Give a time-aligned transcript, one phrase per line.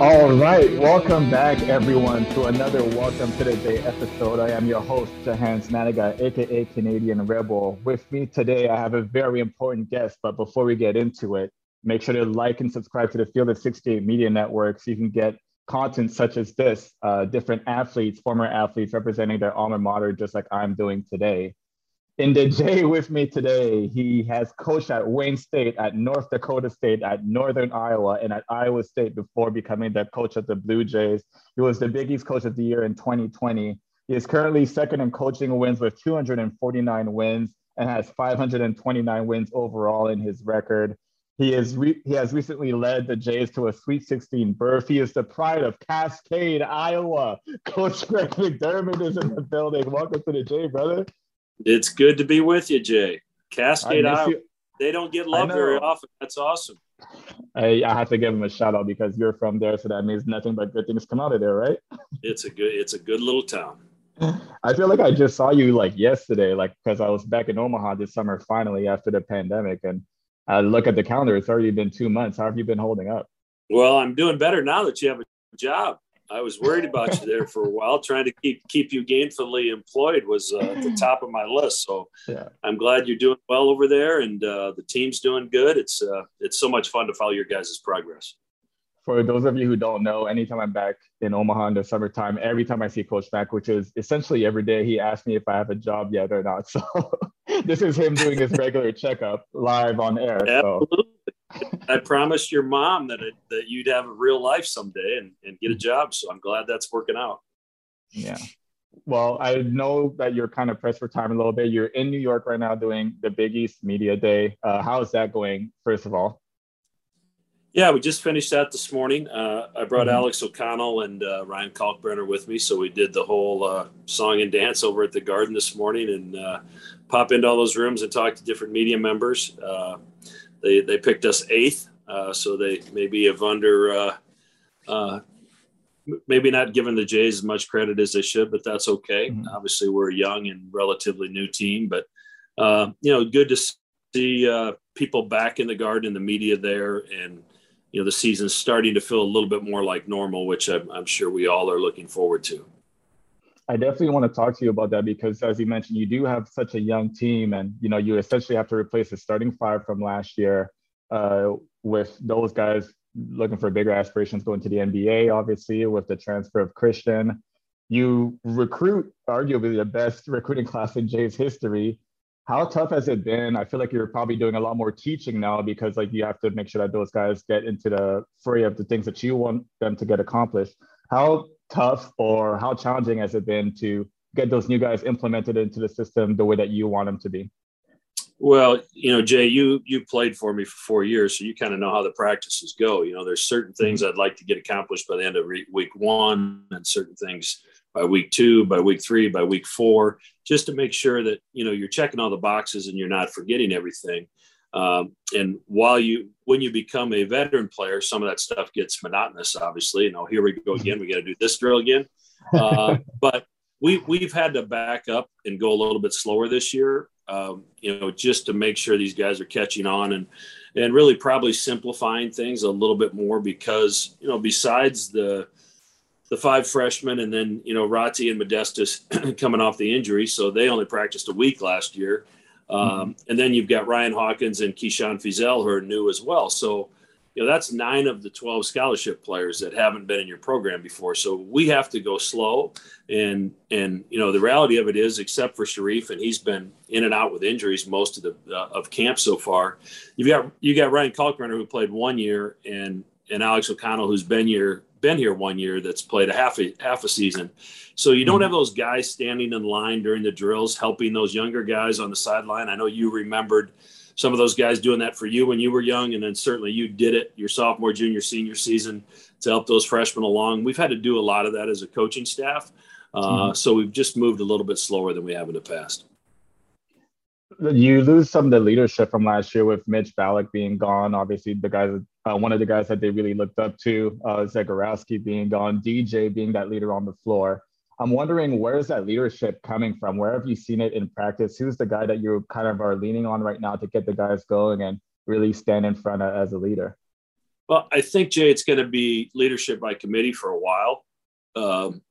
[0.00, 4.38] All right, welcome back, everyone, to another Welcome to the Day episode.
[4.38, 7.76] I am your host, Jahenns Manigat, aka Canadian Rebel.
[7.82, 10.18] With me today, I have a very important guest.
[10.22, 11.50] But before we get into it,
[11.82, 14.96] make sure to like and subscribe to the Field of 68 Media Network so you
[14.96, 15.34] can get
[15.66, 20.46] content such as this uh, different athletes, former athletes representing their alma mater, just like
[20.52, 21.54] I'm doing today.
[22.18, 26.68] In the J with me today, he has coached at Wayne State, at North Dakota
[26.68, 30.82] State, at Northern Iowa, and at Iowa State before becoming the coach of the Blue
[30.82, 31.22] Jays.
[31.54, 33.78] He was the Big East Coach of the Year in 2020.
[34.08, 40.08] He is currently second in coaching wins with 249 wins and has 529 wins overall
[40.08, 40.96] in his record.
[41.36, 44.88] He is re- he has recently led the Jays to a Sweet 16 berth.
[44.88, 47.38] He is the pride of Cascade, Iowa.
[47.64, 49.88] Coach Greg McDermott is in the building.
[49.88, 51.06] Welcome to the J, brother.
[51.64, 53.20] It's good to be with you, Jay.
[53.50, 54.34] Cascade, Iowa.
[54.78, 56.08] They don't get love very often.
[56.20, 56.78] That's awesome.
[57.54, 60.02] I, I have to give them a shout out because you're from there, so that
[60.02, 61.78] means nothing but good things come out of there, right?
[62.22, 63.78] It's a good, it's a good little town.
[64.64, 67.58] I feel like I just saw you like yesterday, like because I was back in
[67.58, 70.02] Omaha this summer finally after the pandemic, and
[70.46, 71.36] I look at the calendar.
[71.36, 72.38] It's already been two months.
[72.38, 73.26] How have you been holding up?
[73.70, 75.24] Well, I'm doing better now that you have a
[75.56, 75.98] job.
[76.30, 78.00] I was worried about you there for a while.
[78.00, 81.84] Trying to keep keep you gainfully employed was uh, at the top of my list.
[81.84, 82.48] So yeah.
[82.62, 85.76] I'm glad you're doing well over there, and uh, the team's doing good.
[85.76, 88.34] It's uh, it's so much fun to follow your guys' progress.
[89.04, 92.38] For those of you who don't know, anytime I'm back in Omaha in the summertime,
[92.42, 95.44] every time I see Coach Mack, which is essentially every day, he asks me if
[95.48, 96.68] I have a job yet or not.
[97.48, 100.36] So this is him doing his regular checkup live on air.
[100.46, 100.88] Absolutely.
[100.98, 101.06] So
[101.88, 105.58] I promised your mom that it, that you'd have a real life someday and, and
[105.60, 106.12] get a job.
[106.12, 107.40] So I'm glad that's working out.
[108.10, 108.38] Yeah.
[109.06, 111.70] Well, I know that you're kind of pressed for time a little bit.
[111.70, 114.56] You're in New York right now doing the Big East Media Day.
[114.62, 116.42] Uh, how is that going, first of all?
[117.72, 119.28] Yeah, we just finished that this morning.
[119.28, 120.16] Uh, I brought mm-hmm.
[120.16, 124.40] Alex O'Connell and uh, Ryan Kalkbrenner with me, so we did the whole uh, song
[124.40, 126.60] and dance over at the Garden this morning, and uh,
[127.08, 129.56] pop into all those rooms and talk to different media members.
[130.62, 134.16] They they picked us eighth, uh, so they maybe have under uh,
[134.88, 135.20] uh,
[136.26, 139.30] maybe not given the Jays as much credit as they should, but that's okay.
[139.30, 139.48] Mm-hmm.
[139.54, 142.06] Obviously, we're a young and relatively new team, but
[142.56, 143.56] uh, you know, good to
[144.14, 147.42] see uh, people back in the garden, the media there, and
[147.92, 150.90] you know, the season's starting to feel a little bit more like normal, which I'm,
[150.90, 152.66] I'm sure we all are looking forward to.
[153.70, 156.24] I definitely want to talk to you about that because, as you mentioned, you do
[156.24, 159.52] have such a young team, and you know you essentially have to replace the starting
[159.52, 160.70] five from last year
[161.10, 161.50] uh,
[161.82, 165.34] with those guys looking for bigger aspirations going to the NBA.
[165.34, 167.42] Obviously, with the transfer of Christian,
[167.90, 172.00] you recruit arguably the best recruiting class in Jay's history.
[172.46, 173.56] How tough has it been?
[173.56, 176.40] I feel like you're probably doing a lot more teaching now because like you have
[176.40, 179.36] to make sure that those guys get into the fray of the things that you
[179.36, 180.74] want them to get accomplished.
[181.10, 185.80] How tough or how challenging has it been to get those new guys implemented into
[185.80, 187.50] the system the way that you want them to be?
[188.40, 191.74] Well, you know, Jay, you you played for me for four years, so you kind
[191.74, 193.02] of know how the practices go.
[193.02, 194.10] You know, there's certain things mm-hmm.
[194.10, 197.60] I'd like to get accomplished by the end of week one, and certain things
[197.94, 201.64] by week two, by week three, by week four, just to make sure that you
[201.64, 204.28] know you're checking all the boxes and you're not forgetting everything.
[204.72, 209.02] Um, and while you, when you become a veteran player, some of that stuff gets
[209.02, 209.56] monotonous.
[209.56, 211.00] Obviously, you know, here we go again.
[211.00, 212.06] We got to do this drill again.
[212.54, 213.44] Uh, but
[213.80, 217.08] we we've had to back up and go a little bit slower this year.
[217.28, 220.26] Um, you know, just to make sure these guys are catching on and
[220.74, 225.48] and really probably simplifying things a little bit more because you know besides the
[226.30, 230.50] the five freshmen and then you know Rati and Modestas coming off the injury, so
[230.50, 232.24] they only practiced a week last year.
[232.70, 233.16] Um.
[233.28, 236.50] And then you've got Ryan Hawkins and Keyshawn Feazell who are new as well.
[236.50, 236.90] So,
[237.34, 240.82] you know, that's nine of the 12 scholarship players that haven't been in your program
[240.82, 241.14] before.
[241.14, 242.72] So we have to go slow.
[243.08, 246.72] And, and, you know, the reality of it is, except for Sharif, and he's been
[246.88, 249.78] in and out with injuries most of the, uh, of camp so far.
[250.16, 254.22] You've got, you got Ryan Kalkbrenner who played one year and, and Alex O'Connell, who's
[254.22, 257.50] been here been here one year that's played a half a half a season.
[257.94, 258.42] So you don't mm-hmm.
[258.42, 262.16] have those guys standing in line during the drills helping those younger guys on the
[262.16, 262.68] sideline.
[262.68, 263.72] I know you remembered
[264.14, 266.72] some of those guys doing that for you when you were young, and then certainly
[266.72, 269.04] you did it your sophomore, junior, senior season
[269.40, 270.64] to help those freshmen along.
[270.64, 272.72] We've had to do a lot of that as a coaching staff,
[273.14, 273.54] uh, mm-hmm.
[273.54, 276.06] so we've just moved a little bit slower than we have in the past.
[277.60, 281.14] You lose some of the leadership from last year with Mitch Ballock being gone.
[281.14, 281.90] Obviously, the guys
[282.28, 285.80] uh, one of the guys that they really looked up to, uh, Zegarowski being gone,
[285.80, 287.62] DJ being that leader on the floor.
[288.00, 290.16] I'm wondering where is that leadership coming from?
[290.16, 291.56] Where have you seen it in practice?
[291.56, 294.12] Who's the guy that you kind of are leaning on right now to get the
[294.12, 296.96] guys going and really stand in front of, as a leader?
[297.68, 301.04] Well, I think Jay, it's going to be leadership by committee for a while.
[301.56, 302.02] Um,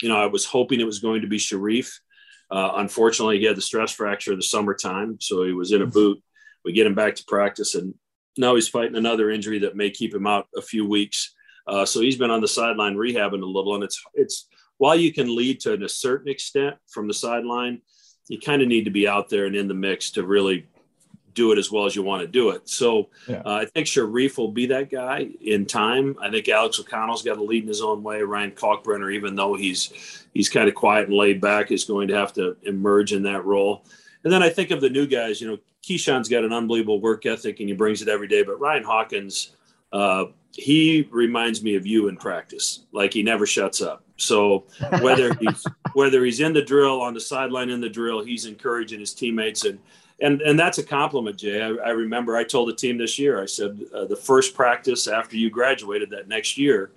[0.00, 2.00] you know, I was hoping it was going to be Sharif.
[2.50, 5.86] Uh, unfortunately, he had the stress fracture in the summertime, so he was in a
[5.86, 6.22] boot.
[6.64, 7.94] We get him back to practice, and
[8.36, 11.34] now he's fighting another injury that may keep him out a few weeks.
[11.66, 14.48] Uh, so he's been on the sideline rehabbing a little, and it's it's
[14.78, 17.80] while you can lead to a certain extent from the sideline,
[18.28, 20.66] you kind of need to be out there and in the mix to really
[21.34, 22.68] do it as well as you want to do it.
[22.68, 23.42] So yeah.
[23.44, 26.16] uh, I think Sharif will be that guy in time.
[26.20, 28.22] I think Alex O'Connell's got to lead in his own way.
[28.22, 32.16] Ryan Kalkbrenner, even though he's he's kind of quiet and laid back, is going to
[32.16, 33.84] have to emerge in that role.
[34.24, 35.40] And then I think of the new guys.
[35.40, 38.42] You know, Keyshawn's got an unbelievable work ethic and he brings it every day.
[38.42, 39.52] But Ryan Hawkins,
[39.92, 42.84] uh, he reminds me of you in practice.
[42.92, 44.04] Like he never shuts up.
[44.16, 44.64] So
[45.00, 49.00] whether he's whether he's in the drill on the sideline in the drill, he's encouraging
[49.00, 49.78] his teammates and
[50.20, 51.60] and and that's a compliment, Jay.
[51.60, 53.42] I, I remember I told the team this year.
[53.42, 56.92] I said uh, the first practice after you graduated that next year,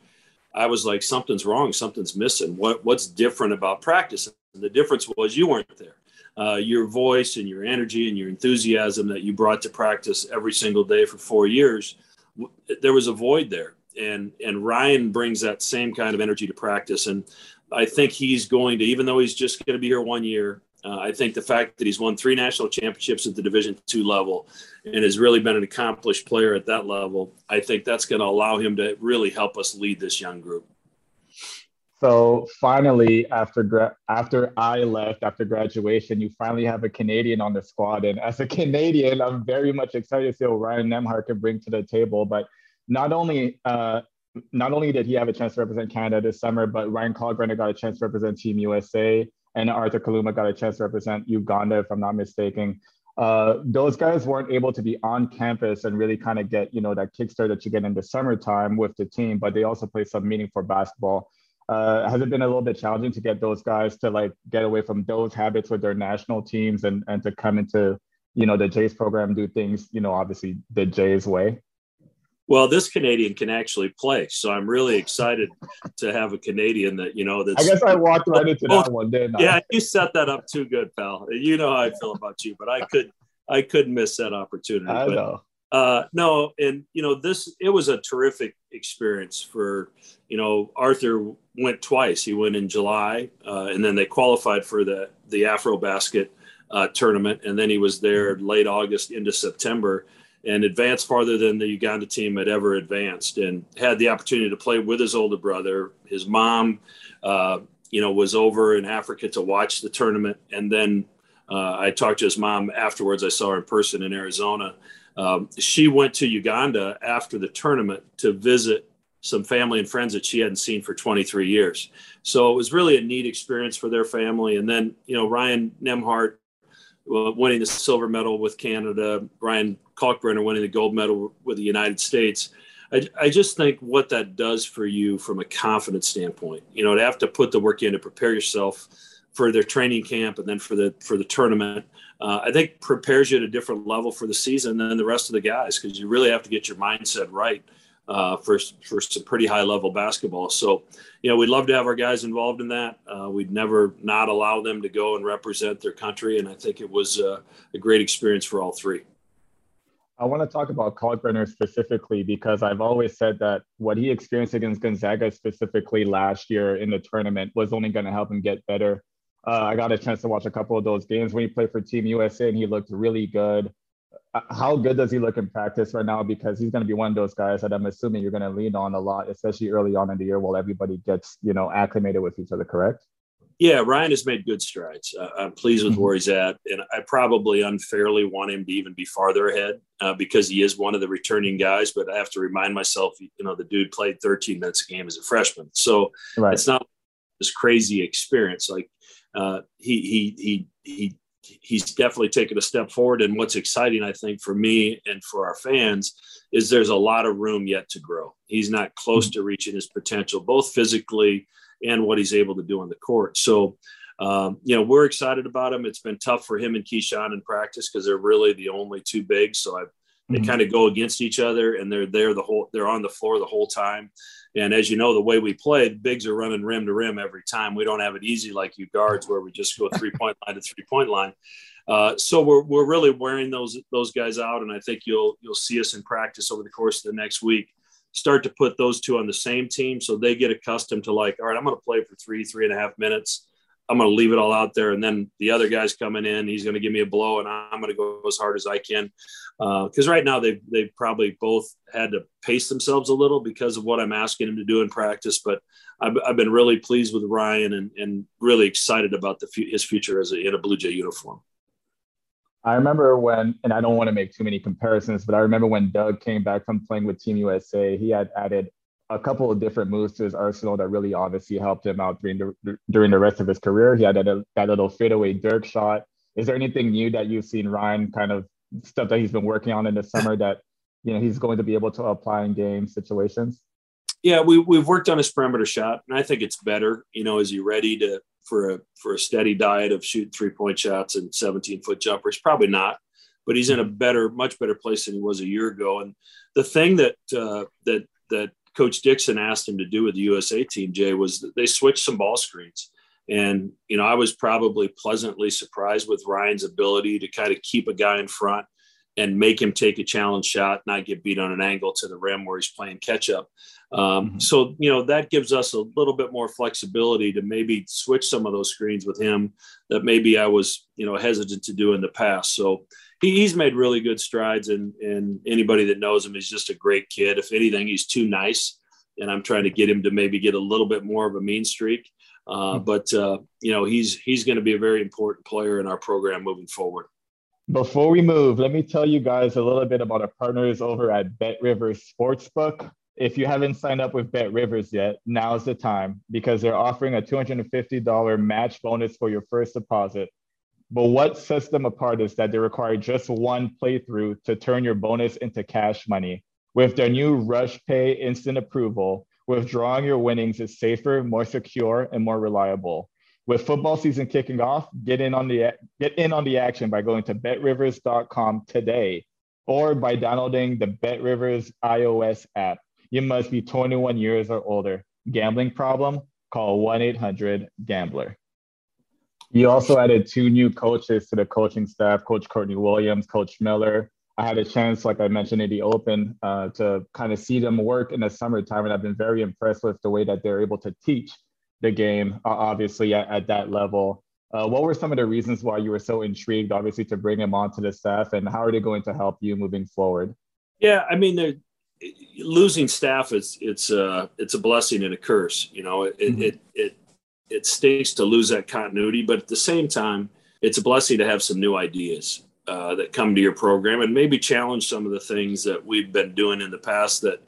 [0.54, 2.56] I was like, something's wrong, something's missing.
[2.56, 4.30] What what's different about practice?
[4.54, 5.96] And the difference was you weren't there.
[6.38, 10.52] Uh, your voice and your energy and your enthusiasm that you brought to practice every
[10.52, 11.96] single day for four years,
[12.82, 13.76] there was a void there.
[13.98, 17.08] And and Ryan brings that same kind of energy to practice.
[17.08, 17.24] And
[17.72, 20.62] I think he's going to, even though he's just going to be here one year,
[20.84, 24.04] uh, I think the fact that he's won three national championships at the Division two
[24.04, 24.48] level
[24.84, 28.26] and has really been an accomplished player at that level, I think that's going to
[28.26, 30.68] allow him to really help us lead this young group.
[32.06, 37.52] So finally, after gra- after I left after graduation, you finally have a Canadian on
[37.52, 41.26] the squad, and as a Canadian, I'm very much excited to see what Ryan Nembhard
[41.26, 42.24] can bring to the table.
[42.24, 42.46] But
[42.88, 44.02] not only uh,
[44.52, 47.58] not only did he have a chance to represent Canada this summer, but Ryan Kalkbrenner
[47.58, 51.28] got a chance to represent Team USA and Arthur Kaluma got a chance to represent
[51.28, 52.82] Uganda, if I'm not mistaken.
[53.18, 56.82] Uh, those guys weren't able to be on campus and really kind of get, you
[56.82, 59.88] know, that kickstart that you get in the summertime with the team, but they also
[59.88, 61.32] play some meaningful basketball.
[61.68, 64.64] Uh, has it been a little bit challenging to get those guys to like get
[64.64, 67.98] away from those habits with their national teams and, and to come into,
[68.36, 71.60] you know, the Jays program, do things, you know, obviously the Jays way?
[72.48, 75.50] Well, this Canadian can actually play, so I'm really excited
[75.98, 77.44] to have a Canadian that you know.
[77.44, 79.42] That's I guess I walked right into that one, didn't I?
[79.42, 81.28] Yeah, you set that up too good, pal.
[81.32, 83.10] You know how I feel about you, but I could,
[83.50, 84.92] I couldn't miss that opportunity.
[84.92, 85.42] I but, know.
[85.72, 87.52] Uh, no, and you know this.
[87.60, 89.92] It was a terrific experience for
[90.30, 92.24] you know Arthur went twice.
[92.24, 96.32] He went in July, uh, and then they qualified for the the Afro Basket
[96.72, 100.06] uh, tournament, and then he was there late August into September
[100.46, 104.58] and advanced farther than the Uganda team had ever advanced, and had the opportunity to
[104.58, 105.92] play with his older brother.
[106.06, 106.80] His mom,
[107.24, 107.60] uh,
[107.90, 111.06] you know, was over in Africa to watch the tournament, and then
[111.50, 113.24] uh, I talked to his mom afterwards.
[113.24, 114.76] I saw her in person in Arizona.
[115.18, 118.90] Um, she went to Uganda after the tournament to visit
[119.26, 121.90] some family and friends that she hadn't seen for 23 years.
[122.22, 124.58] So it was really a neat experience for their family.
[124.58, 126.36] And then, you know, Ryan Nembhard
[127.12, 131.64] uh, winning the silver medal with Canada, Ryan Kalkbrenner winning the gold medal with the
[131.64, 132.50] United States.
[132.92, 136.94] I, I, just think what that does for you from a confidence standpoint, you know,
[136.94, 138.88] to have to put the work in to prepare yourself
[139.34, 141.84] for their training camp and then for the for the tournament,
[142.22, 145.30] uh, I think prepares you at a different level for the season than the rest
[145.30, 147.64] of the guys because you really have to get your mindset right
[148.08, 150.50] uh, for for some pretty high level basketball.
[150.50, 150.84] So,
[151.22, 153.00] you know, we'd love to have our guys involved in that.
[153.08, 156.82] Uh, we'd never not allow them to go and represent their country, and I think
[156.82, 157.40] it was uh,
[157.74, 159.02] a great experience for all three.
[160.18, 164.54] I want to talk about Kalkbrenner specifically because I've always said that what he experienced
[164.54, 168.66] against Gonzaga specifically last year in the tournament was only going to help him get
[168.66, 169.04] better.
[169.46, 171.72] Uh, I got a chance to watch a couple of those games when he played
[171.72, 173.72] for Team USA and he looked really good.
[174.50, 176.22] How good does he look in practice right now?
[176.22, 178.50] Because he's going to be one of those guys that I'm assuming you're going to
[178.50, 181.72] lean on a lot, especially early on in the year while everybody gets, you know,
[181.72, 183.06] acclimated with each other, correct?
[183.58, 185.16] Yeah, Ryan has made good strides.
[185.18, 186.02] Uh, I'm pleased with mm-hmm.
[186.02, 190.14] where he's at, and I probably unfairly want him to even be farther ahead uh,
[190.14, 191.92] because he is one of the returning guys.
[191.92, 195.08] But I have to remind myself, you know, the dude played 13 minutes a game
[195.08, 196.54] as a freshman, so right.
[196.54, 196.86] it's not
[197.40, 198.70] this crazy experience.
[198.70, 198.90] Like
[199.34, 201.16] uh, he he he he
[201.62, 203.22] he's definitely taken a step forward.
[203.22, 206.20] And what's exciting, I think, for me and for our fans
[206.52, 208.34] is there's a lot of room yet to grow.
[208.46, 211.48] He's not close to reaching his potential, both physically
[211.84, 213.38] and what he's able to do on the court.
[213.38, 213.78] So,
[214.20, 215.86] um, you know, we're excited about him.
[215.86, 219.24] It's been tough for him and Keyshawn in practice because they're really the only two
[219.24, 219.60] bigs.
[219.60, 219.92] So I've,
[220.30, 220.46] they mm-hmm.
[220.46, 223.40] kind of go against each other and they're there the whole, they're on the floor
[223.40, 224.10] the whole time.
[224.56, 227.44] And as you know, the way we play, bigs are running rim to rim every
[227.44, 227.76] time.
[227.76, 230.56] We don't have it easy like you guards where we just go three point line
[230.56, 231.34] to three point line.
[231.88, 235.54] Uh, so we're, we're really wearing those those guys out, and I think you'll you'll
[235.54, 237.70] see us in practice over the course of the next week
[238.16, 241.36] start to put those two on the same team so they get accustomed to like,
[241.40, 243.48] all right, I'm going to play for three, three and a half minutes.
[243.88, 244.92] I'm going to leave it all out there.
[244.92, 247.48] And then the other guy's coming in, he's going to give me a blow and
[247.48, 249.12] I'm going to go as hard as I can.
[249.58, 253.78] Because uh, right now they've, they've probably both had to pace themselves a little because
[253.78, 255.40] of what I'm asking them to do in practice.
[255.44, 255.62] But
[256.02, 260.20] I've, I've been really pleased with Ryan and, and really excited about the, his future
[260.20, 261.42] as a, in a Blue Jay uniform.
[262.66, 265.68] I remember when, and I don't want to make too many comparisons, but I remember
[265.68, 268.70] when Doug came back from playing with Team USA, he had added
[269.10, 272.38] a couple of different moves to his arsenal that really obviously helped him out during
[272.38, 273.96] the during the rest of his career.
[273.96, 276.04] He had that, that little fadeaway Dirk shot.
[276.36, 278.46] Is there anything new that you've seen Ryan kind of
[278.84, 280.62] stuff that he's been working on in the summer that
[281.04, 283.62] you know he's going to be able to apply in game situations?
[284.24, 287.06] Yeah, we we've worked on his perimeter shot, and I think it's better.
[287.14, 290.50] You know, is he ready to for a for a steady diet of shooting three
[290.50, 292.40] point shots and 17 foot jumpers?
[292.40, 292.98] Probably not,
[293.46, 296.00] but he's in a better, much better place than he was a year ago.
[296.00, 296.16] And
[296.56, 300.64] the thing that uh, that that Coach Dixon asked him to do with the USA
[300.64, 302.92] team, Jay, was they switched some ball screens.
[303.30, 307.88] And you know, I was probably pleasantly surprised with Ryan's ability to kind of keep
[307.88, 308.66] a guy in front
[309.18, 312.18] and make him take a challenge shot, not get beat on an angle to the
[312.18, 313.50] rim where he's playing catch up.
[313.92, 314.40] Um, mm-hmm.
[314.40, 318.46] So, you know, that gives us a little bit more flexibility to maybe switch some
[318.46, 319.54] of those screens with him
[319.90, 322.56] that maybe I was, you know, hesitant to do in the past.
[322.56, 322.86] So
[323.26, 326.76] he, he's made really good strides and, and anybody that knows him, he's just a
[326.76, 327.40] great kid.
[327.40, 328.80] If anything, he's too nice.
[329.18, 331.42] And I'm trying to get him to maybe get a little bit more of a
[331.42, 332.12] mean streak.
[332.48, 332.84] Uh, mm-hmm.
[332.84, 335.98] but uh, you know, he's, he's going to be a very important player in our
[335.98, 337.08] program moving forward.
[337.72, 341.12] Before we move, let me tell you guys a little bit about our partners over
[341.12, 342.92] at Bet Rivers Sportsbook.
[343.16, 347.16] If you haven't signed up with Bet Rivers yet, now's the time because they're offering
[347.16, 350.30] a $250 match bonus for your first deposit.
[350.92, 354.94] But what sets them apart is that they require just one playthrough to turn your
[354.94, 356.44] bonus into cash money.
[356.74, 362.24] With their new Rush Pay instant approval, withdrawing your winnings is safer, more secure, and
[362.24, 363.10] more reliable.
[363.48, 367.02] With football season kicking off, get in on the get in on the action by
[367.02, 369.26] going to betrivers.com today
[369.68, 372.80] or by downloading the BetRivers iOS app.
[373.12, 375.04] You must be 21 years or older.
[375.30, 376.22] Gambling problem?
[376.52, 378.38] Call 1-800-GAMBLER.
[379.52, 384.12] You also added two new coaches to the coaching staff, Coach Courtney Williams, Coach Miller.
[384.38, 387.60] I had a chance, like I mentioned in the open, uh, to kind of see
[387.60, 390.62] them work in the summertime, and I've been very impressed with the way that they're
[390.62, 391.32] able to teach
[391.82, 394.24] the game, uh, obviously at, at, that level.
[394.54, 397.40] Uh, what were some of the reasons why you were so intrigued, obviously, to bring
[397.40, 400.36] him onto the staff, and how are they going to help you moving forward?
[400.80, 401.62] Yeah, I mean,
[402.38, 405.70] losing staff is it's a uh, it's a blessing and a curse.
[405.72, 406.42] You know, it mm-hmm.
[406.42, 406.98] it it
[407.50, 410.30] it stinks to lose that continuity, but at the same time,
[410.62, 414.14] it's a blessing to have some new ideas uh, that come to your program and
[414.14, 417.42] maybe challenge some of the things that we've been doing in the past that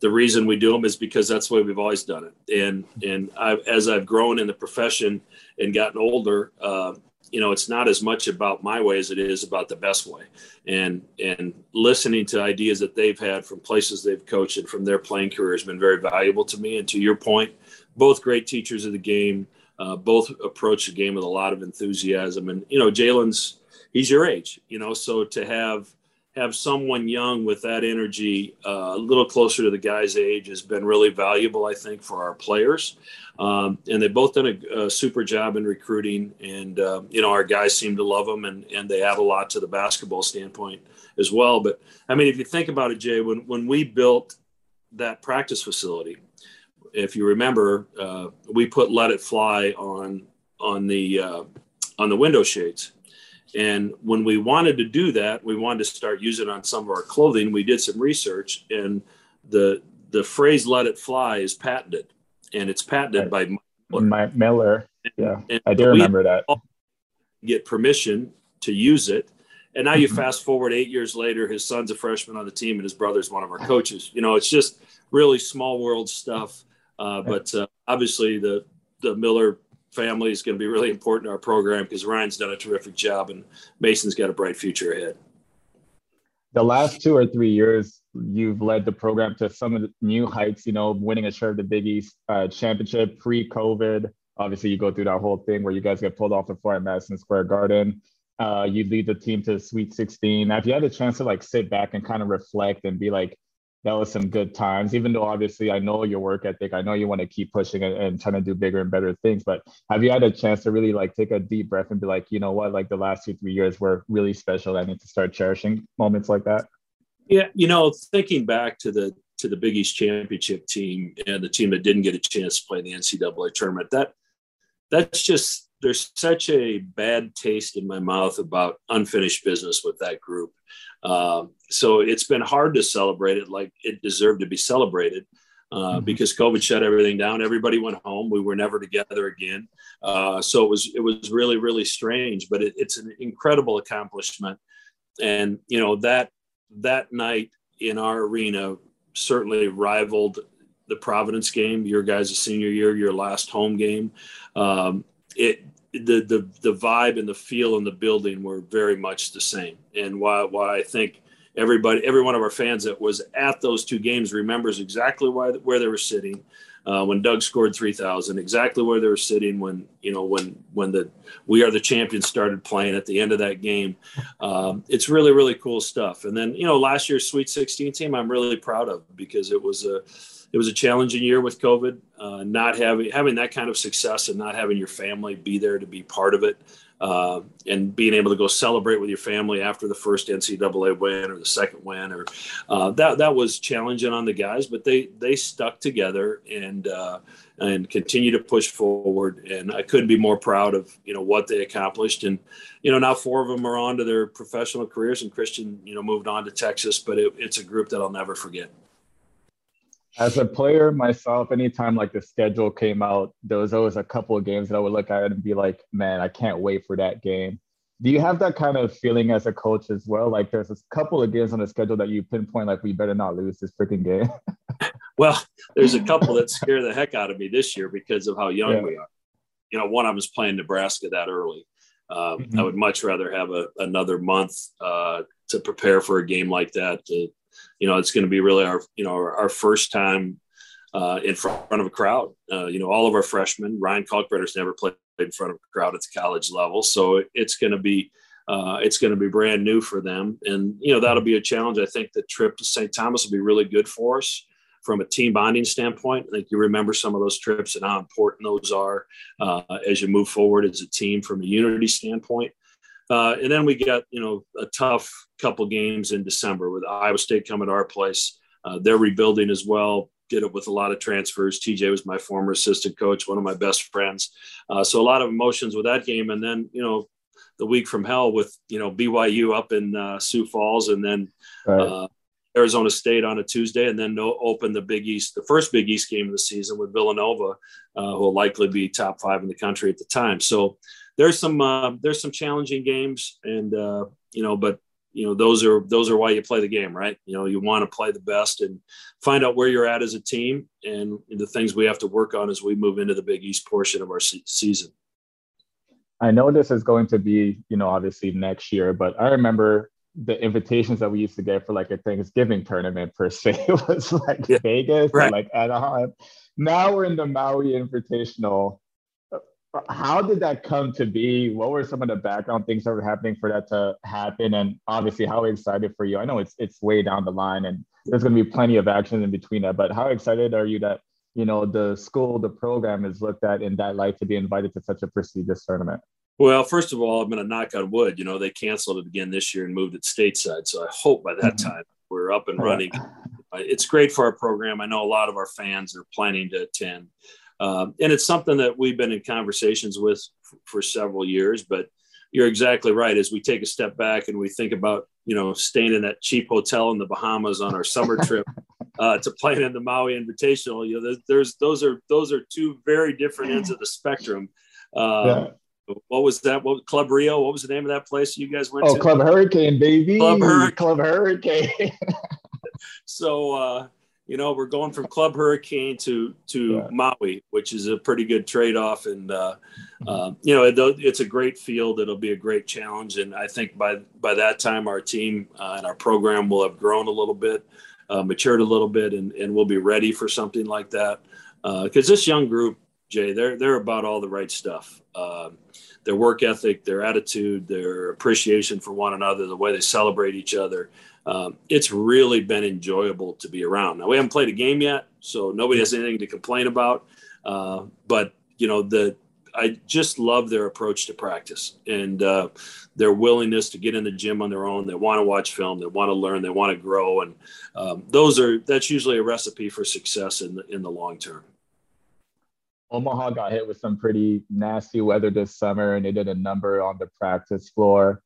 [0.00, 2.52] the reason we do them is because that's the way we've always done it.
[2.52, 5.20] And and I've, as I've grown in the profession
[5.58, 6.94] and gotten older, uh,
[7.30, 10.06] you know, it's not as much about my way as it is about the best
[10.06, 10.24] way.
[10.66, 14.98] And and listening to ideas that they've had from places they've coached and from their
[14.98, 16.78] playing career has been very valuable to me.
[16.78, 17.52] And to your point,
[17.96, 19.46] both great teachers of the game.
[19.76, 22.48] Uh, both approach the game with a lot of enthusiasm.
[22.48, 23.58] And you know, Jalen's
[23.92, 25.88] he's your age, you know, so to have
[26.36, 30.62] have someone young with that energy, uh, a little closer to the guy's age, has
[30.62, 32.96] been really valuable, I think, for our players.
[33.38, 36.34] Um, and they've both done a, a, super job in recruiting.
[36.40, 39.22] And, uh, you know, our guys seem to love them and, and they add a
[39.22, 40.82] lot to the basketball standpoint
[41.18, 41.60] as well.
[41.60, 44.36] But I mean, if you think about it, Jay, when, when we built
[44.92, 46.16] that practice facility,
[46.94, 50.22] if you remember, uh, we put "Let It Fly" on
[50.60, 51.44] on the uh,
[51.98, 52.92] on the window shades,
[53.54, 56.84] and when we wanted to do that, we wanted to start using it on some
[56.84, 57.52] of our clothing.
[57.52, 59.02] We did some research, and
[59.50, 62.06] the the phrase "let it fly" is patented,
[62.54, 63.48] and it's patented right.
[63.90, 64.30] by Miller.
[64.34, 64.86] Miller.
[65.16, 66.44] Yeah, and I do remember that.
[67.44, 69.28] Get permission to use it,
[69.74, 70.16] and now you mm-hmm.
[70.16, 71.48] fast forward eight years later.
[71.48, 74.10] His son's a freshman on the team, and his brother's one of our coaches.
[74.14, 76.64] You know, it's just really small world stuff.
[76.98, 78.64] Uh, but uh, obviously, the
[79.02, 79.58] the Miller
[79.94, 82.94] family is going to be really important to our program because Ryan's done a terrific
[82.94, 83.44] job and
[83.80, 85.16] Mason's got a bright future ahead.
[86.52, 90.26] The last two or three years, you've led the program to some of the new
[90.26, 94.10] heights, you know, winning a share of the Big East uh, championship pre COVID.
[94.36, 96.74] Obviously, you go through that whole thing where you guys get pulled off the floor
[96.74, 98.00] at Madison Square Garden.
[98.38, 100.48] Uh, you lead the team to Sweet 16.
[100.48, 102.98] Now, if you had a chance to like sit back and kind of reflect and
[102.98, 103.36] be like,
[103.84, 104.94] that was some good times.
[104.94, 107.84] Even though obviously I know your work ethic, I know you want to keep pushing
[107.84, 109.44] and, and, trying to do bigger and better things.
[109.44, 112.06] But have you had a chance to really like take a deep breath and be
[112.06, 114.76] like, you know what, like the last two three years were really special.
[114.76, 116.66] I need to start cherishing moments like that.
[117.26, 121.48] Yeah, you know, thinking back to the to the Big East championship team and the
[121.48, 123.90] team that didn't get a chance to play in the NCAA tournament.
[123.90, 124.12] That
[124.90, 130.20] that's just there's such a bad taste in my mouth about unfinished business with that
[130.20, 130.52] group.
[131.04, 135.26] Um, so it's been hard to celebrate it like it deserved to be celebrated.
[135.72, 136.04] Uh, mm-hmm.
[136.04, 137.42] because COVID shut everything down.
[137.42, 138.30] Everybody went home.
[138.30, 139.66] We were never together again.
[140.02, 144.58] Uh, so it was it was really really strange, but it, it's an incredible accomplishment.
[145.20, 146.30] And you know that
[146.82, 148.76] that night in our arena
[149.14, 150.38] certainly rivaled
[150.86, 151.86] the Providence game.
[151.86, 154.12] Your guys' senior year, your last home game.
[154.54, 155.64] Um, it
[156.00, 159.78] the the the vibe and the feel in the building were very much the same.
[159.96, 161.22] And why why I think
[161.56, 165.50] everybody every one of our fans that was at those two games remembers exactly why
[165.50, 166.42] where they were sitting
[166.86, 170.90] uh, when Doug scored 3000 exactly where they were sitting when you know when when
[170.90, 171.08] the
[171.46, 173.96] we are the champions started playing at the end of that game
[174.40, 178.14] um, it's really really cool stuff and then you know last year's sweet 16 team
[178.14, 180.02] i'm really proud of because it was a
[180.54, 184.28] it was a challenging year with COVID, uh, not having having that kind of success
[184.28, 186.56] and not having your family be there to be part of it,
[187.00, 191.32] uh, and being able to go celebrate with your family after the first NCAA win
[191.32, 192.24] or the second win, or
[192.68, 197.18] uh, that that was challenging on the guys, but they they stuck together and uh,
[197.58, 199.48] and continue to push forward.
[199.48, 202.22] And I couldn't be more proud of you know what they accomplished.
[202.22, 202.38] And
[202.80, 205.96] you know now four of them are on to their professional careers, and Christian you
[205.96, 208.70] know moved on to Texas, but it, it's a group that I'll never forget
[210.18, 214.36] as a player myself, anytime like the schedule came out, there was always a couple
[214.36, 216.96] of games that I would look at and be like, man, I can't wait for
[216.96, 217.60] that game.
[218.02, 220.28] Do you have that kind of feeling as a coach as well?
[220.28, 223.14] Like there's a couple of games on the schedule that you pinpoint, like we better
[223.14, 224.28] not lose this freaking game.
[225.18, 225.40] well,
[225.74, 228.48] there's a couple that scare the heck out of me this year because of how
[228.48, 228.82] young yeah.
[228.82, 229.08] we are.
[229.70, 231.66] You know, one of them is playing Nebraska that early.
[232.10, 232.58] Um, mm-hmm.
[232.58, 236.72] I would much rather have a, another month uh, to prepare for a game like
[236.72, 237.28] that to
[237.78, 240.40] you know, it's going to be really our, you know, our, our first time
[240.94, 242.32] uh, in front of a crowd.
[242.50, 245.72] Uh, you know, all of our freshmen, Ryan Kalkbrenner's never played in front of a
[245.72, 246.82] crowd at the college level.
[246.82, 248.10] So it's going to be,
[248.48, 250.38] uh, it's going to be brand new for them.
[250.44, 251.78] And, you know, that'll be a challenge.
[251.78, 252.92] I think the trip to St.
[252.92, 254.46] Thomas will be really good for us
[254.82, 256.26] from a team bonding standpoint.
[256.28, 259.06] I think you remember some of those trips and how important those are
[259.40, 262.52] uh, as you move forward as a team from a unity standpoint.
[263.10, 267.18] Uh, and then we got you know a tough couple games in December with Iowa
[267.18, 268.38] State coming to our place.
[268.64, 270.10] Uh, they're rebuilding as well.
[270.30, 271.60] Did it with a lot of transfers.
[271.60, 274.30] TJ was my former assistant coach, one of my best friends.
[274.70, 276.30] Uh, so a lot of emotions with that game.
[276.30, 277.08] And then you know
[277.58, 281.30] the week from hell with you know BYU up in uh, Sioux Falls, and then
[281.66, 281.80] right.
[281.80, 282.08] Uh,
[282.56, 285.88] Arizona State on a Tuesday, and then no, open the Big East, the first Big
[285.88, 287.54] East game of the season with Villanova,
[287.96, 290.38] uh, who will likely be top five in the country at the time.
[290.38, 290.78] So
[291.16, 294.80] there's some uh, there's some challenging games, and uh, you know, but
[295.12, 297.16] you know those are those are why you play the game, right?
[297.24, 298.80] You know, you want to play the best and
[299.22, 302.34] find out where you're at as a team, and the things we have to work
[302.34, 304.92] on as we move into the Big East portion of our se- season.
[306.20, 309.90] I know this is going to be, you know, obviously next year, but I remember
[310.16, 314.12] the invitations that we used to get for like a Thanksgiving tournament per se was
[314.12, 315.32] like yeah, Vegas right.
[315.32, 316.12] like Anaheim.
[316.56, 318.78] Now we're in the Maui Invitational
[319.88, 321.54] how did that come to be?
[321.54, 324.54] What were some of the background things that were happening for that to happen?
[324.54, 326.18] And obviously, how excited for you?
[326.18, 328.88] I know it's it's way down the line, and there's going to be plenty of
[328.88, 329.76] action in between that.
[329.76, 331.00] But how excited are you that
[331.34, 334.72] you know the school, the program is looked at in that light to be invited
[334.74, 336.00] to such a prestigious tournament?
[336.38, 338.18] Well, first of all, I'm going to knock on wood.
[338.18, 340.66] You know, they canceled it again this year and moved it stateside.
[340.66, 341.68] So I hope by that mm-hmm.
[341.68, 342.90] time we're up and running.
[343.54, 344.80] It's great for our program.
[344.80, 347.06] I know a lot of our fans are planning to attend.
[347.60, 351.62] Um, and it's something that we've been in conversations with f- for several years.
[351.62, 351.86] But
[352.32, 353.16] you're exactly right.
[353.16, 356.20] As we take a step back and we think about, you know, staying in that
[356.20, 358.46] cheap hotel in the Bahamas on our summer trip
[358.98, 362.44] uh, to playing in the Maui Invitational, you know, there's, there's, those are those are
[362.50, 364.48] two very different ends of the spectrum.
[364.96, 365.46] Uh, yeah
[366.08, 366.62] what was that?
[366.62, 367.40] What Club Rio?
[367.40, 368.92] What was the name of that place you guys went to?
[368.92, 369.00] oh, to?
[369.00, 370.18] Club Hurricane, baby.
[370.18, 370.76] Club Hurricane.
[370.76, 371.70] Club Hurricane.
[373.04, 373.86] so uh,
[374.26, 376.88] you know, we're going from Club Hurricane to to yeah.
[376.90, 379.56] Maui, which is a pretty good trade off, and uh,
[380.06, 382.00] uh, you know, it, it's a great field.
[382.00, 385.74] It'll be a great challenge, and I think by by that time, our team uh,
[385.76, 387.66] and our program will have grown a little bit,
[388.08, 391.20] uh, matured a little bit, and and we'll be ready for something like that.
[391.62, 392.78] Because uh, this young group,
[393.10, 395.02] Jay, they're they're about all the right stuff.
[395.14, 395.58] Um,
[396.04, 400.54] their work ethic, their attitude, their appreciation for one another, the way they celebrate each
[400.54, 400.90] other
[401.26, 403.98] um, it's really been enjoyable to be around.
[403.98, 407.06] Now we haven't played a game yet, so nobody has anything to complain about.
[407.44, 409.16] Uh, but you know, the
[409.54, 412.48] I just love their approach to practice and uh,
[412.96, 414.86] their willingness to get in the gym on their own.
[414.86, 417.34] They want to watch film, they want to learn, they want to grow, and
[417.76, 421.44] um, those are that's usually a recipe for success in the in the long term.
[422.90, 426.82] Omaha got hit with some pretty nasty weather this summer, and they did a number
[426.82, 428.22] on the practice floor.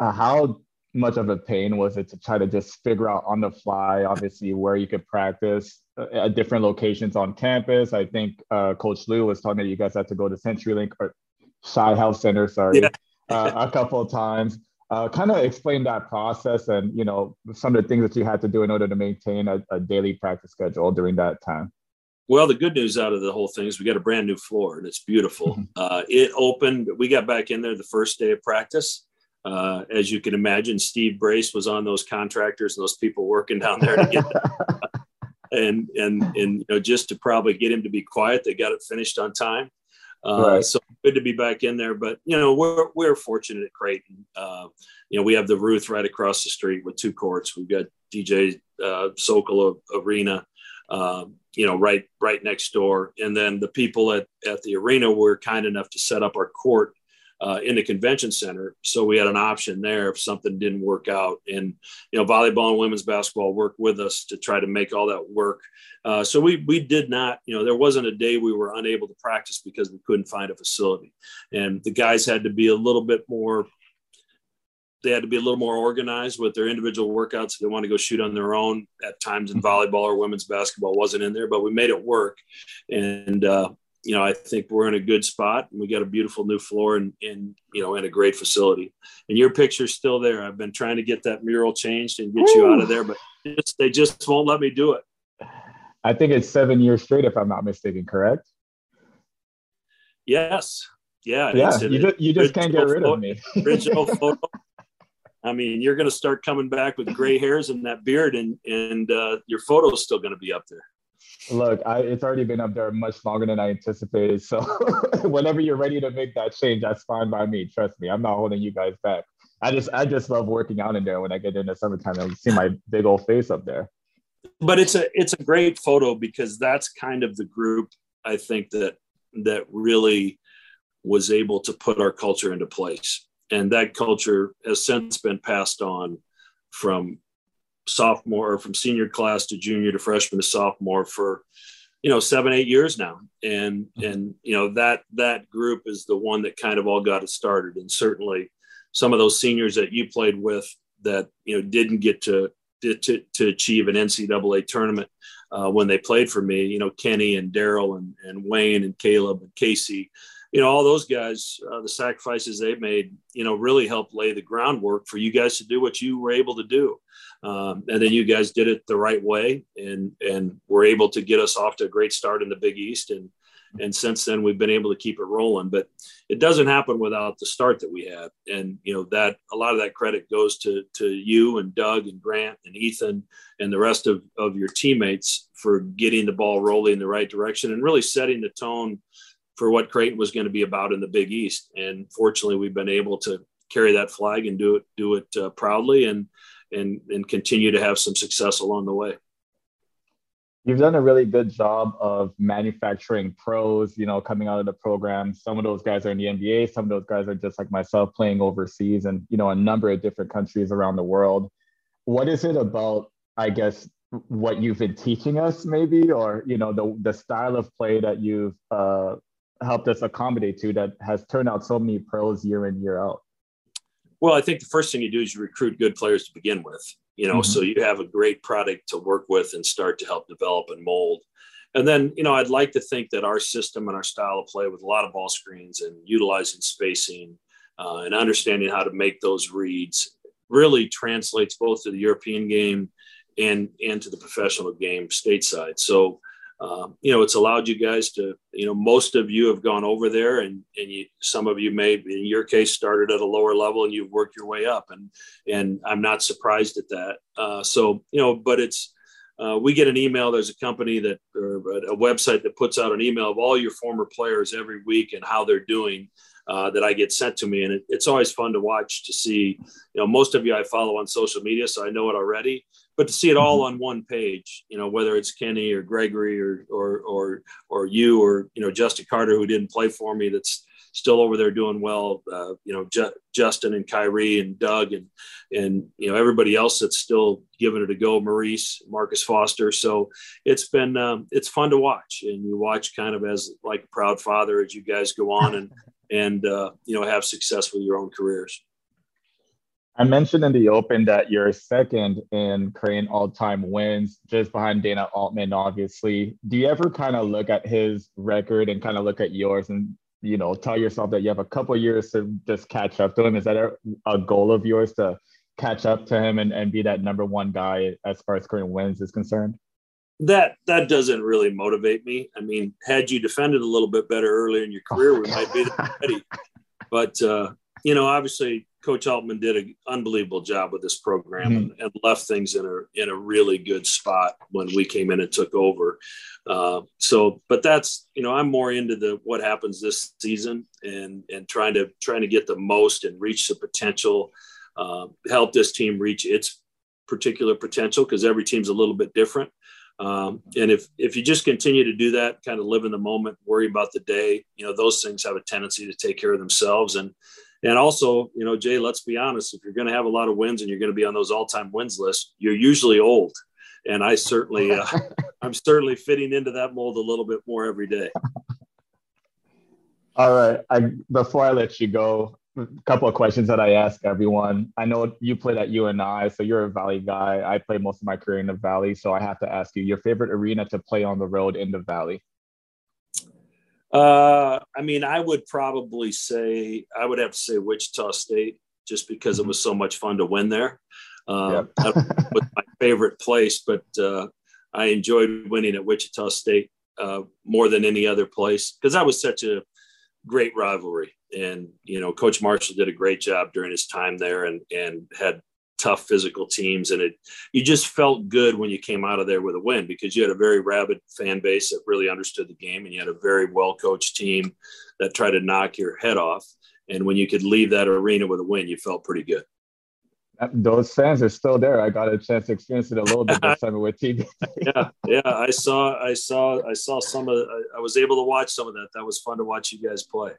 [0.00, 0.60] Uh, how
[0.94, 4.04] much of a pain was it to try to just figure out on the fly,
[4.04, 7.92] obviously, where you could practice uh, at different locations on campus?
[7.92, 10.92] I think uh, Coach Lou was talking that you guys had to go to CenturyLink
[10.98, 11.14] or
[11.64, 12.88] CHI Health Center, sorry, yeah.
[13.28, 14.58] uh, a couple of times.
[14.90, 18.24] Uh, kind of explain that process and you know some of the things that you
[18.24, 21.70] had to do in order to maintain a, a daily practice schedule during that time.
[22.26, 24.36] Well, the good news out of the whole thing is we got a brand new
[24.36, 25.56] floor and it's beautiful.
[25.76, 26.88] Uh, it opened.
[26.98, 29.06] We got back in there the first day of practice
[29.44, 33.58] uh, as you can imagine, Steve Brace was on those contractors and those people working
[33.58, 34.90] down there to get that.
[35.52, 38.72] and and and you know just to probably get him to be quiet, they got
[38.72, 39.70] it finished on time.
[40.24, 40.64] Uh, right.
[40.64, 41.94] So good to be back in there.
[41.94, 44.26] But you know we're we're fortunate at Creighton.
[44.36, 44.68] Uh,
[45.08, 47.56] you know we have the Ruth right across the street with two courts.
[47.56, 50.44] We've got DJ uh, Sokol Arena.
[50.90, 55.10] Um, you know, right right next door, and then the people at, at the arena
[55.10, 56.94] were kind enough to set up our court
[57.40, 58.74] uh, in the convention center.
[58.82, 61.38] So we had an option there if something didn't work out.
[61.48, 61.74] And
[62.12, 65.30] you know, volleyball and women's basketball worked with us to try to make all that
[65.30, 65.60] work.
[66.04, 69.08] Uh, so we we did not, you know, there wasn't a day we were unable
[69.08, 71.12] to practice because we couldn't find a facility,
[71.52, 73.66] and the guys had to be a little bit more.
[75.02, 77.58] They had to be a little more organized with their individual workouts.
[77.58, 80.94] They want to go shoot on their own at times in volleyball or women's basketball
[80.94, 82.36] wasn't in there, but we made it work.
[82.90, 83.70] And uh,
[84.04, 86.58] you know, I think we're in a good spot and we got a beautiful new
[86.58, 88.94] floor and, and you know, and a great facility.
[89.28, 90.42] And your picture's still there.
[90.42, 92.52] I've been trying to get that mural changed and get Ooh.
[92.58, 95.02] you out of there, but just, they just won't let me do it.
[96.02, 98.48] I think it's seven years straight, if I'm not mistaken, correct?
[100.24, 100.88] Yes.
[101.26, 101.52] Yeah.
[101.54, 101.78] Yeah.
[101.80, 103.38] You just, you just can't get rid photo, of me.
[103.64, 104.40] original photo.
[105.44, 108.58] I mean, you're going to start coming back with gray hairs and that beard, and
[108.66, 110.84] and uh, your photo is still going to be up there.
[111.50, 114.42] Look, I, it's already been up there much longer than I anticipated.
[114.42, 114.60] So
[115.22, 117.66] whenever you're ready to make that change, that's fine by me.
[117.66, 119.24] Trust me, I'm not holding you guys back.
[119.62, 122.18] I just I just love working out in there when I get in the summertime
[122.18, 123.90] and see my big old face up there.
[124.60, 127.90] But it's a it's a great photo because that's kind of the group
[128.24, 128.96] I think that
[129.44, 130.38] that really
[131.04, 133.26] was able to put our culture into place.
[133.50, 136.18] And that culture has since been passed on
[136.70, 137.18] from
[137.90, 141.42] sophomore or from senior class to junior to freshman to sophomore for
[142.02, 144.04] you know seven eight years now and mm-hmm.
[144.04, 147.28] and you know that that group is the one that kind of all got it
[147.28, 148.50] started and certainly
[148.92, 150.66] some of those seniors that you played with
[151.02, 152.50] that you know didn't get to
[152.82, 155.08] to, to achieve an ncaa tournament
[155.52, 158.98] uh, when they played for me you know kenny and daryl and, and wayne and
[158.98, 160.10] caleb and casey
[160.52, 164.32] you know all those guys uh, the sacrifices they made you know really helped lay
[164.32, 166.98] the groundwork for you guys to do what you were able to do.
[167.42, 171.22] Um, and then you guys did it the right way and and were able to
[171.22, 173.10] get us off to a great start in the big east.
[173.10, 173.30] And
[173.78, 175.88] and since then we've been able to keep it rolling but
[176.28, 178.30] it doesn't happen without the start that we had.
[178.52, 182.08] And you know that a lot of that credit goes to to you and doug
[182.08, 183.22] and grant and ethan
[183.60, 187.28] and the rest of, of your teammates for getting the ball rolling in the right
[187.28, 188.98] direction and really setting the tone
[189.60, 191.70] for what Creighton was going to be about in the Big East.
[191.76, 195.50] And fortunately, we've been able to carry that flag and do it do it uh,
[195.50, 196.28] proudly and
[196.72, 199.18] and and continue to have some success along the way.
[200.64, 204.72] You've done a really good job of manufacturing pros, you know, coming out of the
[204.72, 205.34] program.
[205.34, 207.70] Some of those guys are in the NBA, some of those guys are just like
[207.70, 211.50] myself playing overseas and, you know, a number of different countries around the world.
[212.06, 213.88] What is it about, I guess,
[214.28, 218.20] what you've been teaching us maybe, or, you know, the, the style of play that
[218.20, 219.16] you've uh,
[219.62, 223.22] helped us accommodate to that has turned out so many pros year in year out?
[224.20, 226.62] Well, I think the first thing you do is you recruit good players to begin
[226.62, 226.82] with.
[227.16, 227.52] You know, mm-hmm.
[227.52, 230.82] so you have a great product to work with and start to help develop and
[230.82, 231.22] mold.
[231.74, 234.46] And then, you know, I'd like to think that our system and our style of
[234.46, 237.38] play with a lot of ball screens and utilizing spacing
[237.78, 240.16] uh, and understanding how to make those reads
[240.48, 242.90] really translates both to the European game
[243.38, 245.78] and and to the professional game stateside.
[245.78, 246.20] So
[246.60, 249.82] um, you know, it's allowed you guys to, you know, most of you have gone
[249.82, 253.26] over there and, and you, some of you may, in your case, started at a
[253.26, 254.86] lower level and you've worked your way up.
[254.90, 255.10] And,
[255.48, 257.16] and I'm not surprised at that.
[257.36, 258.92] Uh, so, you know, but it's,
[259.42, 260.30] uh, we get an email.
[260.30, 263.70] There's a company that, or a website that puts out an email of all your
[263.70, 266.08] former players every week and how they're doing.
[266.48, 269.12] Uh, that I get sent to me, and it, it's always fun to watch to
[269.12, 269.60] see.
[269.94, 272.64] You know, most of you I follow on social media, so I know it already
[273.00, 273.76] but to see it all mm-hmm.
[273.76, 278.22] on one page, you know, whether it's Kenny or Gregory or or or or you
[278.22, 281.80] or you know Justin Carter who didn't play for me, that's still over there doing
[281.80, 282.22] well.
[282.30, 285.06] Uh, you know, Ju- Justin and Khyri and Doug and
[285.50, 288.20] and you know everybody else that's still giving it a go.
[288.20, 289.72] Maurice, Marcus Foster.
[289.72, 290.10] So
[290.44, 293.88] it's been um, it's fun to watch, and you watch kind of as like a
[293.92, 295.72] proud father as you guys go on and
[296.10, 298.62] and uh, you know have success with your own careers.
[299.96, 305.08] I mentioned in the open that you're second in Creighton all-time wins, just behind Dana
[305.12, 306.36] Altman, obviously.
[306.48, 309.68] Do you ever kind of look at his record and kind of look at yours
[309.68, 313.14] and you know tell yourself that you have a couple years to just catch up
[313.16, 313.36] to him?
[313.36, 313.72] Is that a,
[314.06, 315.18] a goal of yours to
[315.58, 318.70] catch up to him and, and be that number one guy as far as Creighton
[318.70, 319.56] wins is concerned?
[320.20, 322.28] that that doesn't really motivate me.
[322.36, 325.52] I mean, had you defended a little bit better earlier in your career, we might
[325.52, 325.64] be
[326.02, 326.22] ready.
[326.90, 327.52] But uh,
[327.84, 331.56] you know, obviously, Coach Altman did an unbelievable job with this program mm-hmm.
[331.56, 335.20] and, and, left things in a in a really good spot when we came in
[335.20, 335.98] and took over.
[336.46, 341.24] Uh, so, but that's you know, I'm more into the what happens this season and
[341.30, 344.32] and trying to trying to get the most and reach the potential,
[344.76, 346.62] uh, help this team reach its
[347.06, 349.50] particular potential because every team's a little bit different.
[349.98, 352.98] Um, and if if you just continue to do that, kind of live in the
[352.98, 356.32] moment, worry about the day, you know, those things have a tendency to take care
[356.32, 356.96] of themselves.
[356.96, 357.14] And
[357.62, 360.28] and also, you know, Jay, let's be honest, if you're going to have a lot
[360.28, 363.32] of wins and you're going to be on those all-time wins list, you're usually old.
[363.86, 364.86] And I certainly, uh,
[365.42, 368.10] I'm certainly fitting into that mold a little bit more every day.
[370.16, 370.60] All right.
[370.70, 374.72] I, before I let you go, a couple of questions that I ask everyone.
[374.76, 377.42] I know you played at UNI, so you're a Valley guy.
[377.44, 379.82] I played most of my career in the Valley, so I have to ask you
[379.82, 382.22] your favorite arena to play on the road in the Valley.
[383.92, 389.08] Uh, I mean, I would probably say I would have to say Wichita State, just
[389.08, 389.48] because it mm-hmm.
[389.48, 390.80] was so much fun to win there.
[391.26, 391.94] Uh, yep.
[392.32, 394.26] was my favorite place, but uh,
[394.72, 399.20] I enjoyed winning at Wichita State uh, more than any other place because that was
[399.20, 399.62] such a
[400.26, 401.12] great rivalry.
[401.36, 405.06] And you know, Coach Marshall did a great job during his time there, and and
[405.18, 405.40] had
[405.80, 407.14] tough physical teams and it
[407.52, 410.22] you just felt good when you came out of there with a win because you
[410.22, 413.18] had a very rabid fan base that really understood the game and you had a
[413.22, 414.54] very well coached team
[414.98, 416.46] that tried to knock your head off
[416.88, 419.44] and when you could leave that arena with a win you felt pretty good
[420.52, 421.80] those fans are still there.
[421.80, 424.26] I got a chance to experience it a little bit this summer with TV.
[424.62, 425.20] yeah, yeah.
[425.24, 427.36] I saw, I saw, I saw some of.
[427.36, 428.88] I, I was able to watch some of that.
[428.94, 430.32] That was fun to watch you guys play.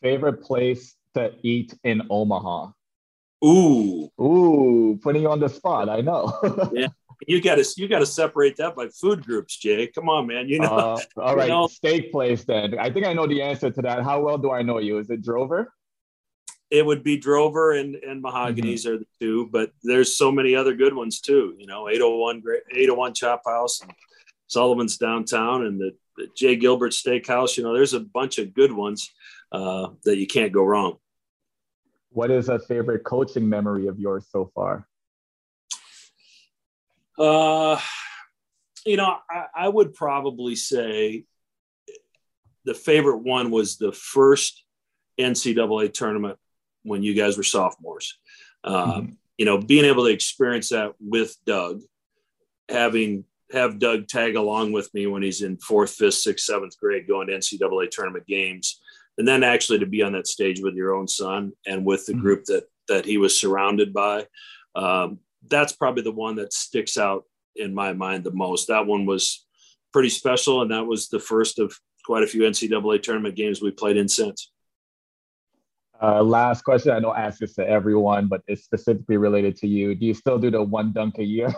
[0.00, 2.70] Favorite place to eat in Omaha?
[3.44, 5.88] Ooh, ooh, putting you on the spot.
[5.88, 6.38] I know.
[6.72, 6.88] yeah,
[7.26, 9.86] you got to you got to separate that by food groups, Jay.
[9.86, 10.48] Come on, man.
[10.48, 10.74] You know.
[10.74, 11.66] Uh, all right, know.
[11.68, 12.44] steak place.
[12.44, 14.02] Then I think I know the answer to that.
[14.02, 14.98] How well do I know you?
[14.98, 15.72] Is it Drover?
[16.70, 18.94] It would be Drover and and Mahogany's mm-hmm.
[18.94, 21.54] are the two, but there's so many other good ones too.
[21.58, 23.92] You know, 801 801 Chop House and
[24.48, 27.56] Sullivan's downtown and the, the Jay Gilbert Steakhouse.
[27.56, 29.12] You know, there's a bunch of good ones
[29.52, 30.98] uh, that you can't go wrong.
[32.10, 34.86] What is a favorite coaching memory of yours so far?
[37.18, 37.78] Uh,
[38.86, 41.24] you know, I, I would probably say
[42.64, 44.64] the favorite one was the first
[45.18, 46.38] NCAA tournament
[46.82, 48.18] when you guys were sophomores.
[48.64, 49.12] Um, mm-hmm.
[49.36, 51.82] You know, being able to experience that with Doug,
[52.68, 57.08] having have Doug tag along with me when he's in fourth, fifth, sixth, seventh grade
[57.08, 58.80] going to NCAA tournament games
[59.18, 62.12] and then actually to be on that stage with your own son and with the
[62.12, 62.22] mm-hmm.
[62.22, 64.26] group that that he was surrounded by
[64.74, 67.24] um, that's probably the one that sticks out
[67.56, 68.68] in my mind the most.
[68.68, 69.44] That one was
[69.92, 73.70] pretty special and that was the first of quite a few ncaa tournament games we
[73.70, 74.50] played in since.
[76.00, 79.94] Uh, last question i don't ask this to everyone but it's specifically related to you.
[79.94, 81.52] Do you still do the one dunk a year?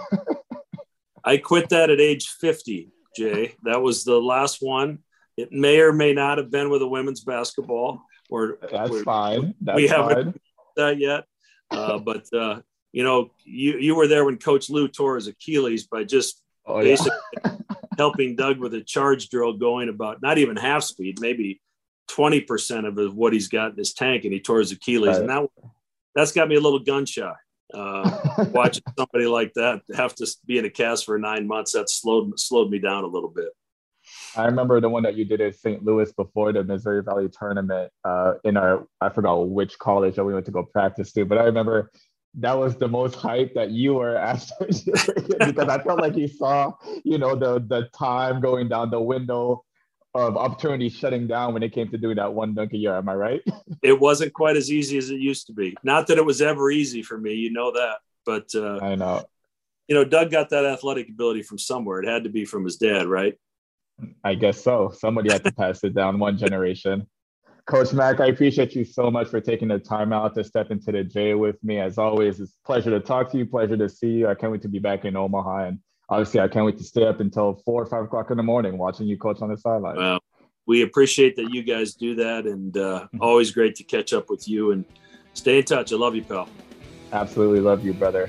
[1.25, 3.55] I quit that at age 50 jay.
[3.65, 5.01] That was the last one
[5.41, 8.03] it may or may not have been with a women's basketball.
[8.29, 9.55] Or that's fine.
[9.61, 10.41] That's we haven't
[10.77, 11.25] that yet.
[11.71, 12.61] Uh, but uh,
[12.93, 16.81] you know, you you were there when Coach Lou tore his Achilles by just oh,
[16.81, 17.13] basically
[17.45, 17.57] yeah.
[17.99, 21.61] helping Doug with a charge drill going about not even half speed, maybe
[22.09, 25.21] twenty percent of what he's got in his tank, and he tore his Achilles, right.
[25.21, 25.49] and that
[26.15, 27.35] that's got me a little gun shy.
[27.73, 31.89] Uh, watching somebody like that have to be in a cast for nine months that
[31.89, 33.49] slowed slowed me down a little bit.
[34.37, 35.85] I remember the one that you did at St.
[35.85, 40.35] Louis before the Missouri Valley tournament uh, in our, I forgot which college that we
[40.35, 41.91] went to go practice to, but I remember
[42.35, 46.73] that was the most hype that you were after because I felt like you saw,
[47.05, 49.65] you know, the the time going down the window
[50.15, 52.97] of opportunity shutting down when it came to doing that one dunk a year.
[52.97, 53.41] Am I right?
[53.83, 55.75] It wasn't quite as easy as it used to be.
[55.83, 59.25] Not that it was ever easy for me, you know that, but uh, I know
[59.91, 62.01] you know, Doug got that athletic ability from somewhere.
[62.01, 63.35] It had to be from his dad, right?
[64.25, 64.93] I guess so.
[64.97, 67.07] Somebody had to pass it down one generation.
[67.67, 70.91] Coach Mack, I appreciate you so much for taking the time out to step into
[70.91, 71.79] the J with me.
[71.79, 74.29] As always, it's a pleasure to talk to you, pleasure to see you.
[74.29, 75.67] I can't wait to be back in Omaha.
[75.67, 78.43] And obviously, I can't wait to stay up until four or five o'clock in the
[78.43, 79.97] morning watching you coach on the sideline.
[79.97, 80.19] Well,
[80.67, 82.47] we appreciate that you guys do that.
[82.47, 83.23] And uh, mm-hmm.
[83.23, 84.85] always great to catch up with you and
[85.35, 85.93] stay in touch.
[85.93, 86.49] I love you, pal.
[87.13, 88.29] Absolutely love you, brother.